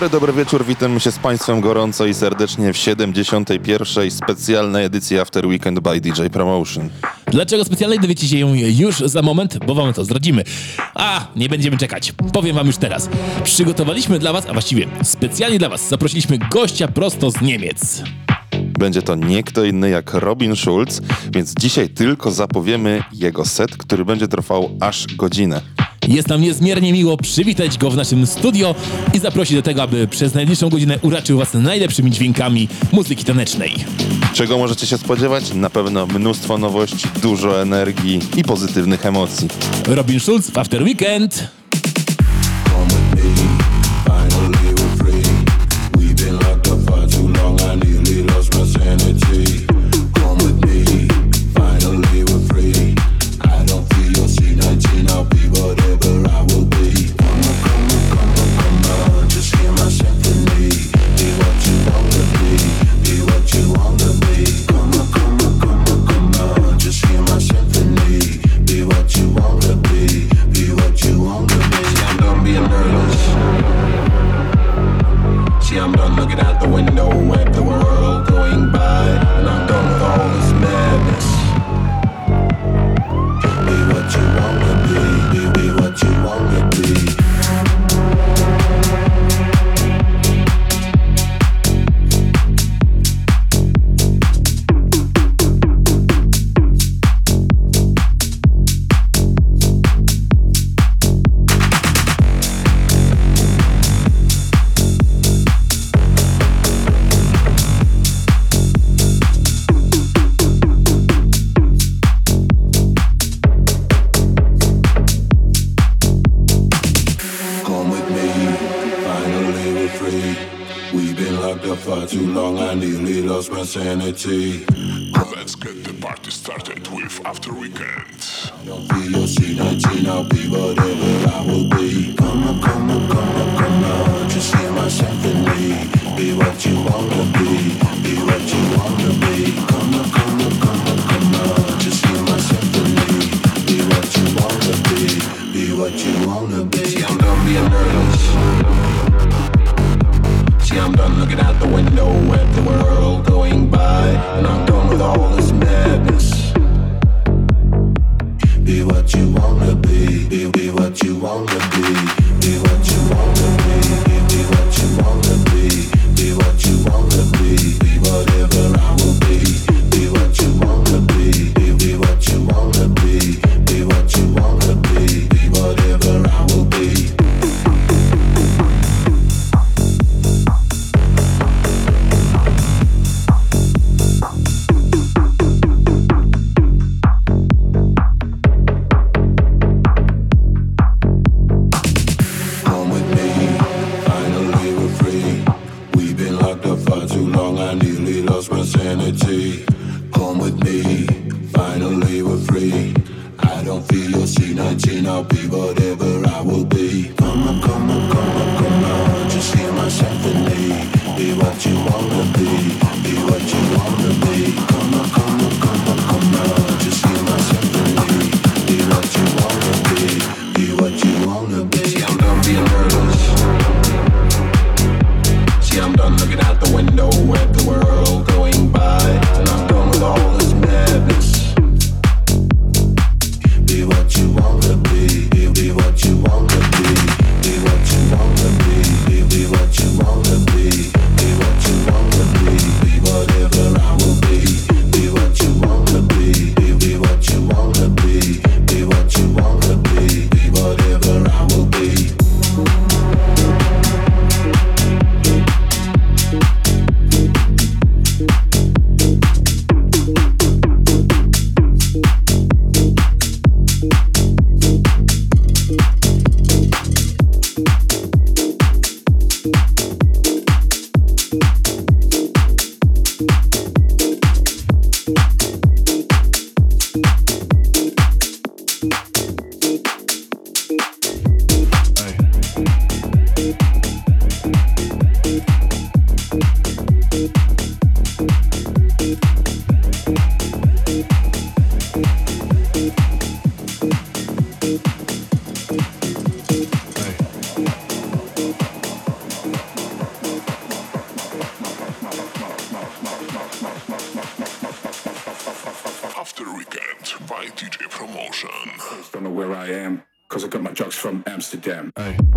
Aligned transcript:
dobry, 0.00 0.20
dobry 0.20 0.32
wieczór. 0.32 0.64
Witam 0.64 1.00
się 1.00 1.12
z 1.12 1.18
Państwem 1.18 1.60
gorąco 1.60 2.06
i 2.06 2.14
serdecznie 2.14 2.72
w 2.72 2.76
71. 2.76 4.10
specjalnej 4.10 4.84
edycji 4.84 5.18
After 5.18 5.46
Weekend 5.46 5.80
by 5.80 6.00
DJ 6.00 6.26
Promotion. 6.32 6.88
Dlaczego 7.26 7.64
specjalnej 7.64 7.98
dowiecie 7.98 8.28
się 8.28 8.38
ją 8.38 8.54
już 8.54 8.98
za 8.98 9.22
moment, 9.22 9.58
bo 9.66 9.74
Wam 9.74 9.92
to 9.92 10.04
zdradzimy. 10.04 10.44
A, 10.94 11.26
nie 11.36 11.48
będziemy 11.48 11.78
czekać. 11.78 12.12
Powiem 12.32 12.56
Wam 12.56 12.66
już 12.66 12.76
teraz. 12.76 13.08
Przygotowaliśmy 13.44 14.18
dla 14.18 14.32
Was, 14.32 14.46
a 14.46 14.52
właściwie 14.52 14.86
specjalnie 15.02 15.58
dla 15.58 15.68
Was, 15.68 15.88
zaprosiliśmy 15.88 16.38
gościa 16.38 16.88
prosto 16.88 17.30
z 17.30 17.40
Niemiec. 17.40 18.02
Będzie 18.78 19.02
to 19.02 19.14
nie 19.14 19.42
kto 19.42 19.64
inny 19.64 19.90
jak 19.90 20.14
Robin 20.14 20.56
Schulz, 20.56 21.00
więc 21.32 21.54
dzisiaj 21.54 21.88
tylko 21.88 22.30
zapowiemy 22.30 23.02
jego 23.12 23.44
set, 23.44 23.76
który 23.76 24.04
będzie 24.04 24.28
trwał 24.28 24.70
aż 24.80 25.06
godzinę. 25.16 25.60
Jest 26.08 26.28
nam 26.28 26.40
niezmiernie 26.40 26.92
miło 26.92 27.16
przywitać 27.16 27.78
go 27.78 27.90
w 27.90 27.96
naszym 27.96 28.26
studio 28.26 28.74
i 29.14 29.18
zaprosić 29.18 29.56
do 29.56 29.62
tego, 29.62 29.82
aby 29.82 30.08
przez 30.08 30.34
najbliższą 30.34 30.68
godzinę 30.68 30.98
uraczył 31.02 31.38
Was 31.38 31.54
najlepszymi 31.54 32.10
dźwiękami 32.10 32.68
muzyki 32.92 33.24
tanecznej. 33.24 33.74
Czego 34.34 34.58
możecie 34.58 34.86
się 34.86 34.98
spodziewać? 34.98 35.54
Na 35.54 35.70
pewno 35.70 36.06
mnóstwo 36.06 36.58
nowości, 36.58 37.08
dużo 37.22 37.62
energii 37.62 38.20
i 38.36 38.44
pozytywnych 38.44 39.06
emocji. 39.06 39.48
Robin 39.86 40.20
Schulz 40.20 40.50
w 40.50 40.58
After 40.58 40.82
Weekend. 40.82 41.50
We. 49.30 49.89
I'm 75.90 75.96
done 75.96 76.14
looking 76.14 76.38
out 76.38 76.60
the 76.60 76.68
window 76.68 77.10
at 77.34 77.52
the 77.52 77.62
world 77.64 78.28
going 78.28 78.70
by. 78.70 79.69
society. 124.12 124.69
energy. 198.90 199.69
From 311.70 311.92
Amsterdam. 311.96 312.29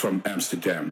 From 0.00 0.22
Amsterdam. 0.24 0.90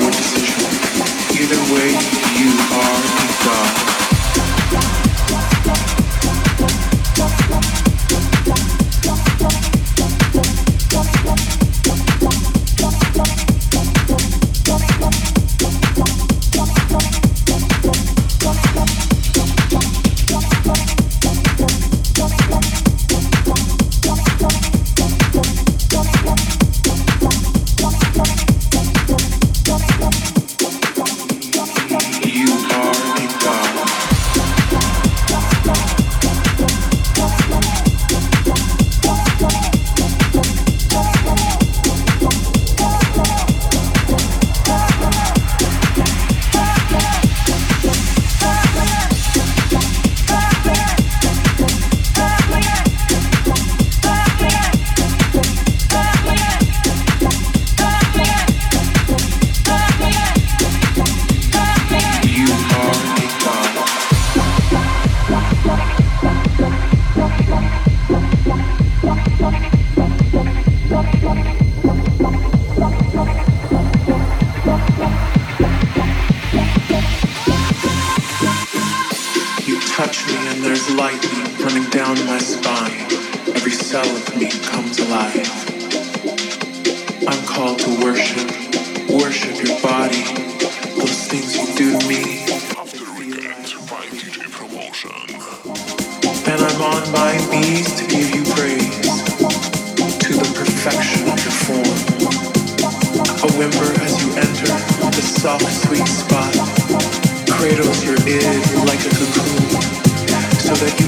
decision. 0.00 0.62
Either 1.36 1.60
way, 1.74 1.90
you 2.38 2.50
are 2.72 3.00
in 3.20 3.30
God. 3.44 5.01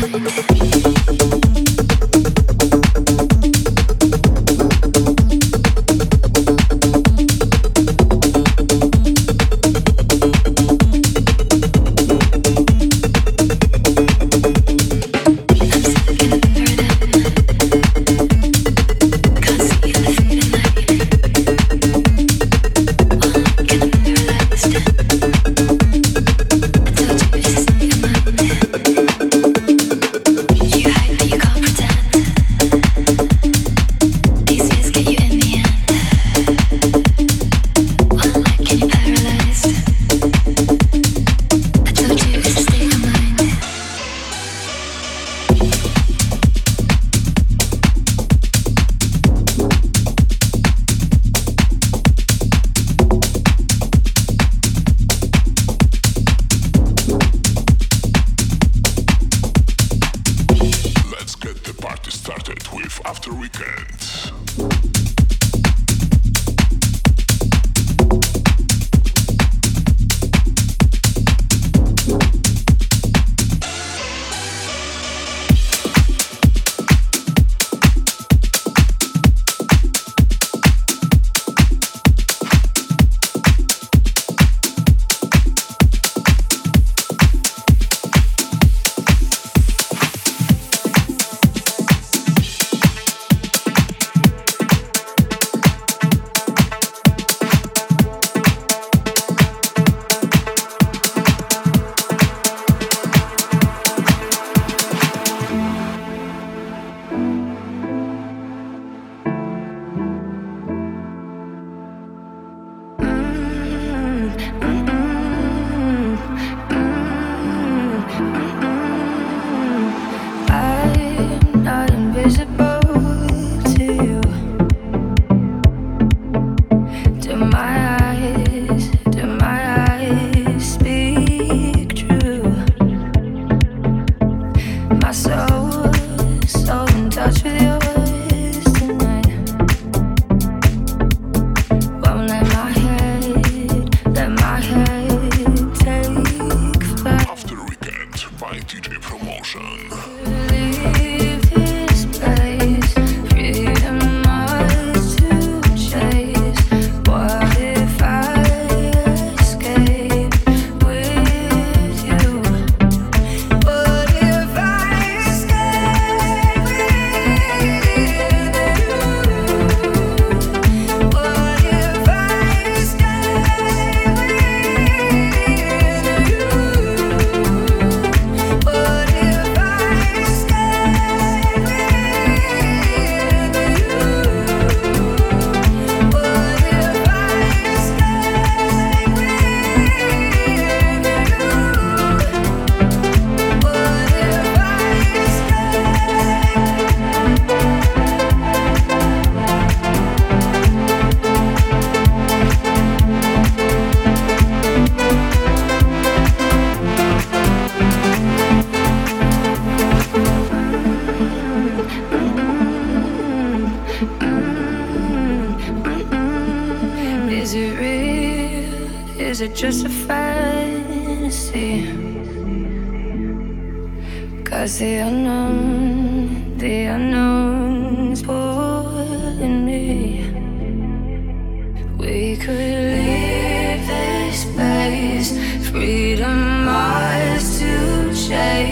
Thank 0.00 0.50
you. 0.54 0.59
just 219.60 219.84
a 219.84 219.90
fantasy. 219.90 221.84
Cause 224.42 224.78
the 224.78 224.94
unknown, 225.06 226.56
the 226.56 226.84
unknown's 226.84 228.22
pulling 228.22 229.66
me. 229.66 230.24
We 231.98 232.38
could 232.38 232.56
leave 232.56 233.86
this 233.86 234.46
place, 234.54 235.30
freedom 235.68 236.66
ours 236.66 237.58
to 237.58 238.14
chase. 238.14 238.69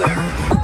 I 0.00 0.57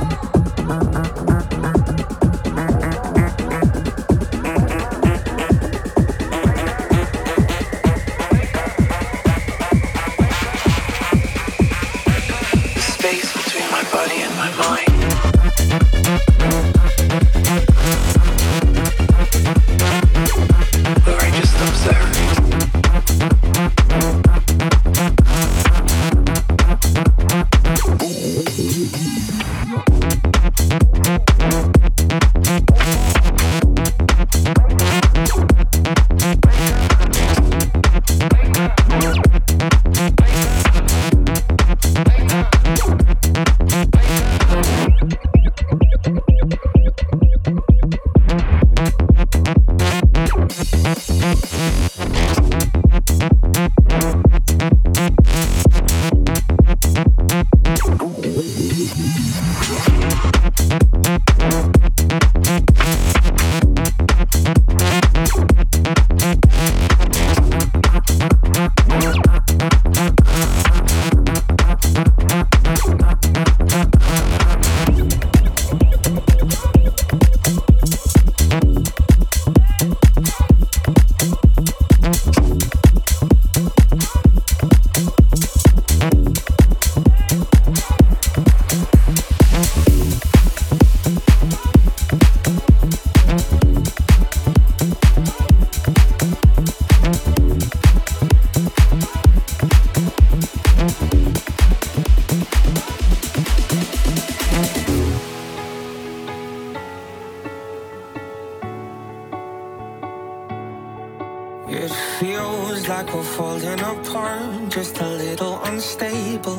we're 113.15 113.23
falling 113.23 113.81
apart, 113.81 114.69
just 114.71 115.01
a 115.01 115.09
little 115.09 115.63
unstable. 115.65 116.59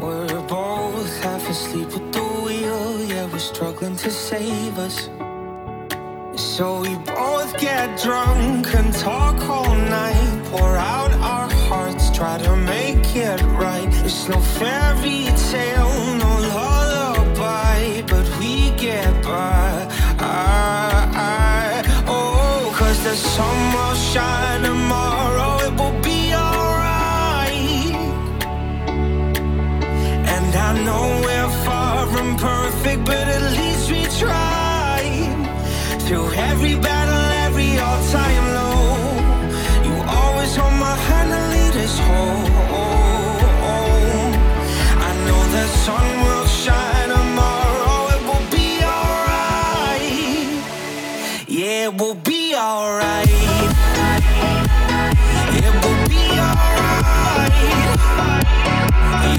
We're 0.00 0.42
both 0.48 1.22
half 1.22 1.48
asleep 1.48 1.88
at 1.88 2.12
the 2.12 2.24
wheel, 2.44 3.04
yeah, 3.04 3.26
we're 3.32 3.38
struggling 3.38 3.96
to 3.96 4.10
save 4.10 4.76
us. 4.78 5.08
So 6.34 6.80
we 6.80 6.96
both 6.96 7.56
get 7.60 8.02
drunk 8.02 8.74
and 8.74 8.92
talk 8.94 9.38
all 9.48 9.74
night, 9.76 10.42
pour 10.46 10.76
out 10.76 11.12
our 11.12 11.48
hearts, 11.68 12.10
try 12.10 12.38
to 12.38 12.56
make 12.56 13.14
it 13.14 13.40
right. 13.64 13.92
It's 14.04 14.28
no 14.28 14.40
fairy 14.58 15.26
tale, 15.50 15.91
the 23.12 23.18
sun 23.18 23.74
will 23.74 23.94
shine 23.94 24.62
tomorrow, 24.62 25.58
it 25.66 25.72
will 25.78 25.98
be 26.00 26.32
alright. 26.32 27.94
And 30.34 30.50
I 30.68 30.70
know 30.86 31.04
we're 31.26 31.52
far 31.66 32.06
from 32.06 32.38
perfect, 32.38 33.04
but 33.04 33.26
at 33.36 33.42
least 33.58 33.90
we. 33.90 34.02
Through 36.06 36.28
every 36.50 36.74
battle, 36.86 37.24
every 37.46 37.72
all-time 37.86 38.46
low, 38.58 38.80
you 39.86 39.94
always 40.18 40.52
hold 40.56 40.76
my 40.86 40.96
hand 41.08 41.30
and 41.38 41.46
lead 41.54 41.76
us 41.84 41.96
home. 42.08 42.44
I 45.08 45.10
know 45.26 45.42
the 45.56 45.66
sun 45.84 46.11
alright. 52.72 53.28
It 55.58 55.72
will 55.82 56.08
be 56.08 56.24
alright. 56.40 57.52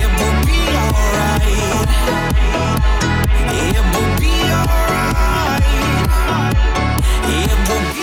It 0.02 0.10
will 0.20 0.38
be 0.46 0.60
alright. 0.84 1.48
It 3.66 3.82
will 3.94 4.14
be 4.22 4.36
alright. 4.60 5.66
It 7.26 7.58
will 7.70 7.88
be 7.96 8.03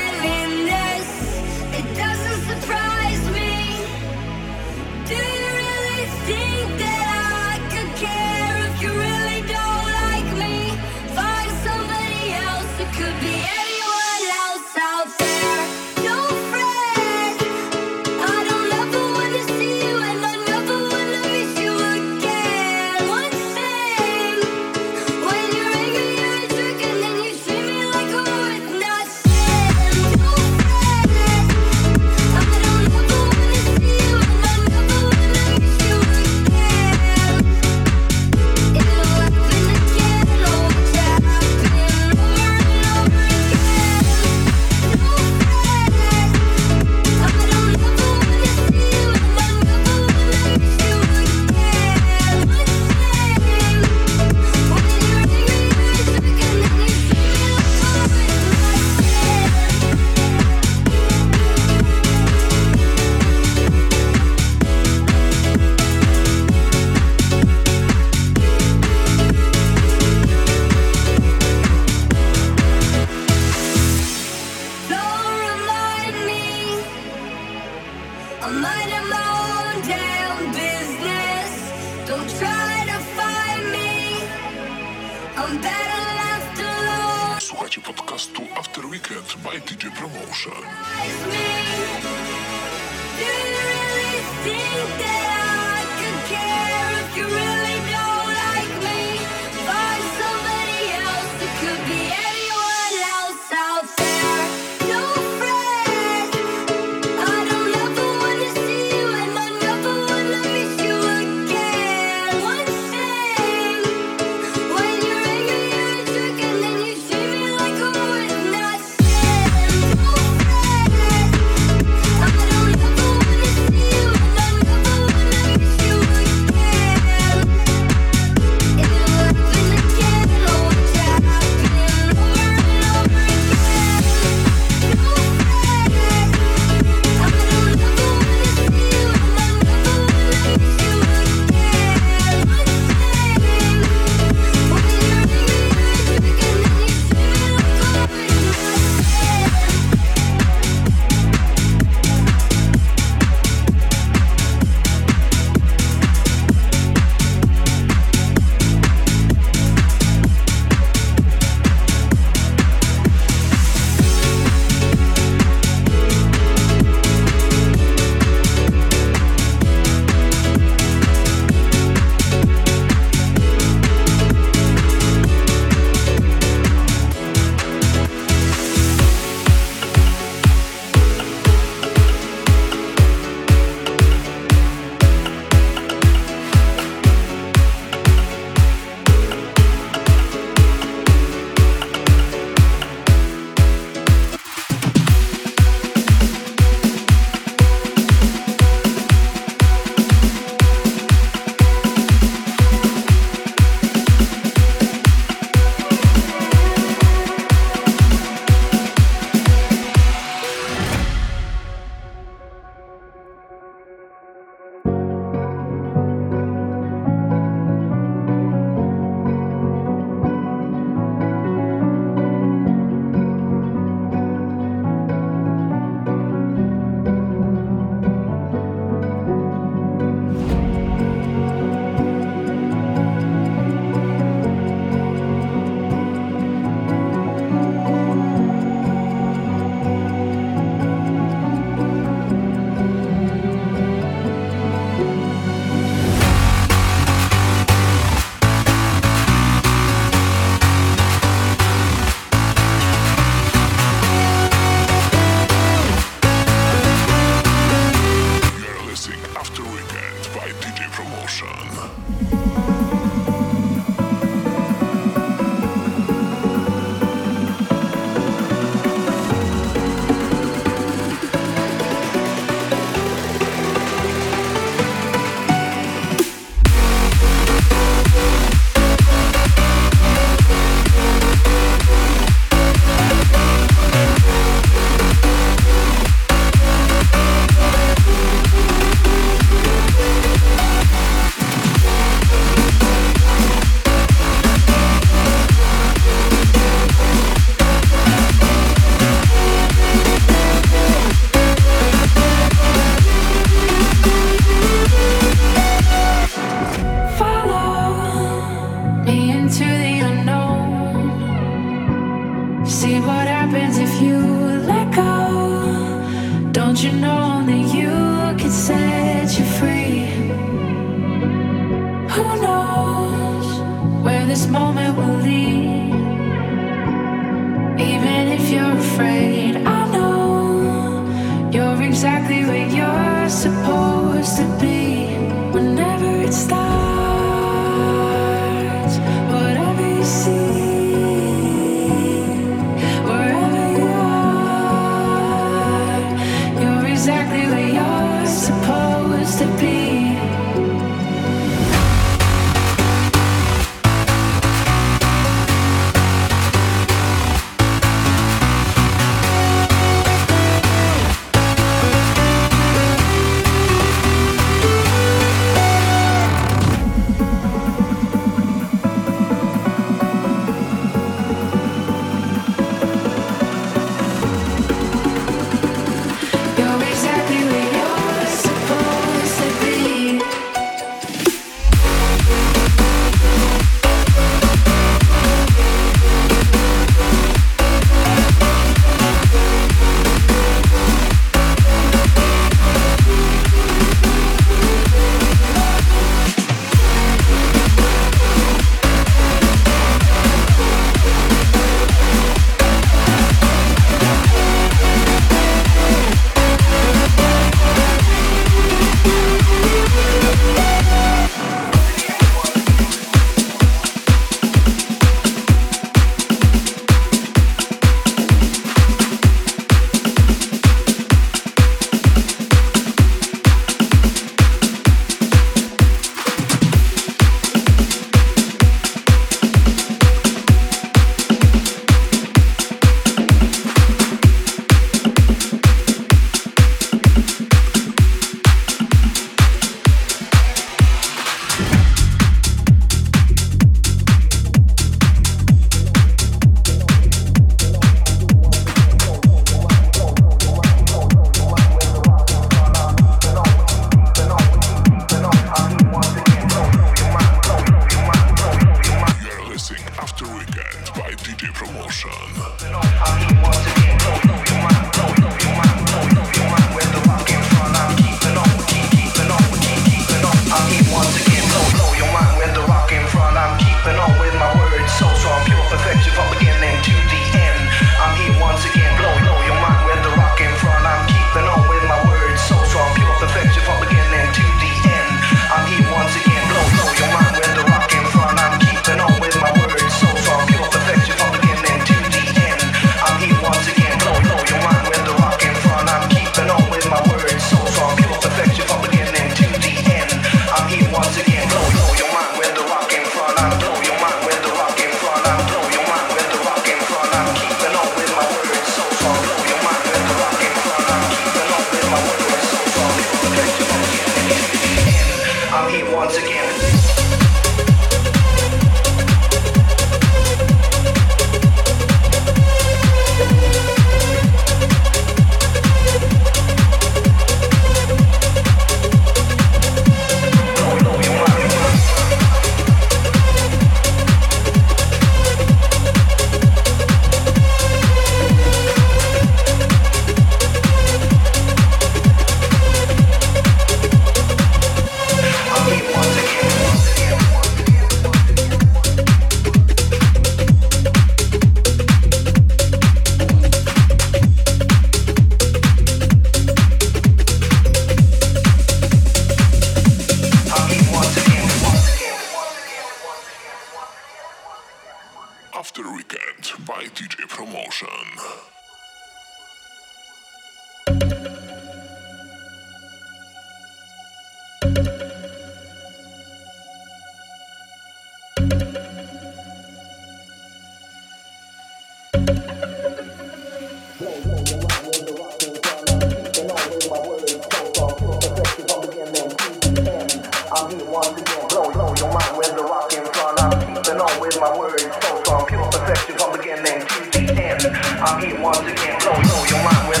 know 599.19 599.43
your 599.51 599.61
mind 599.63 599.89
will 599.89 600.00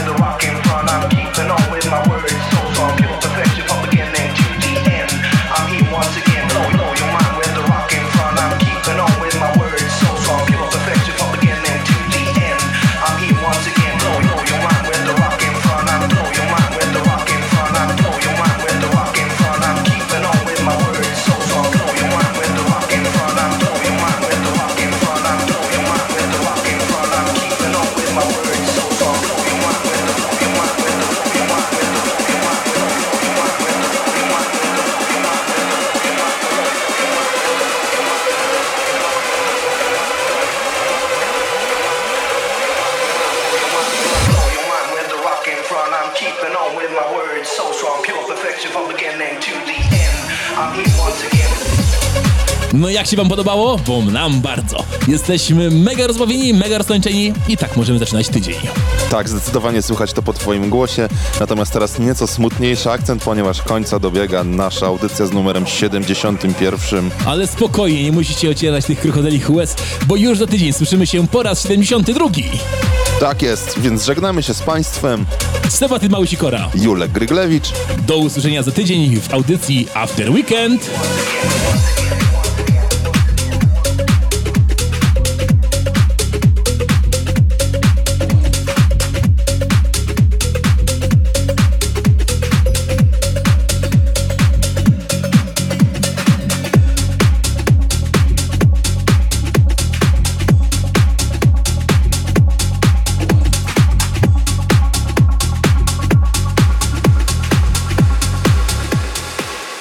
jak 53.01 53.07
się 53.07 53.17
wam 53.17 53.29
podobało? 53.29 53.79
Bo 53.87 54.01
nam 54.01 54.41
bardzo. 54.41 54.83
Jesteśmy 55.07 55.71
mega 55.71 56.07
rozbawieni, 56.07 56.53
mega 56.53 56.77
roztańczeni 56.77 57.33
i 57.47 57.57
tak 57.57 57.77
możemy 57.77 57.99
zaczynać 57.99 58.29
tydzień. 58.29 58.55
Tak, 59.09 59.29
zdecydowanie 59.29 59.81
słychać 59.81 60.13
to 60.13 60.21
po 60.21 60.33
twoim 60.33 60.69
głosie. 60.69 61.09
Natomiast 61.39 61.73
teraz 61.73 61.99
nieco 61.99 62.27
smutniejszy 62.27 62.91
akcent, 62.91 63.23
ponieważ 63.23 63.61
końca 63.61 63.99
dobiega 63.99 64.43
nasza 64.43 64.85
audycja 64.85 65.25
z 65.25 65.31
numerem 65.31 65.67
71. 65.67 67.09
Ale 67.25 67.47
spokojnie, 67.47 68.03
nie 68.03 68.11
musicie 68.11 68.49
ocierać 68.49 68.85
tych 68.85 68.99
krokodylich 68.99 69.49
łez, 69.49 69.75
bo 70.07 70.15
już 70.15 70.37
za 70.37 70.47
tydzień 70.47 70.73
słyszymy 70.73 71.07
się 71.07 71.27
po 71.27 71.43
raz 71.43 71.63
72. 71.63 72.25
Tak 73.19 73.41
jest, 73.41 73.79
więc 73.79 74.05
żegnamy 74.05 74.43
się 74.43 74.53
z 74.53 74.61
państwem. 74.61 75.25
Stefaty 75.69 76.09
Małysikora. 76.09 76.69
Julek 76.75 77.11
Gryglewicz. 77.11 77.69
Do 78.07 78.17
usłyszenia 78.17 78.63
za 78.63 78.71
tydzień 78.71 79.19
w 79.21 79.33
audycji 79.33 79.87
After 79.93 80.31
Weekend. 80.31 80.89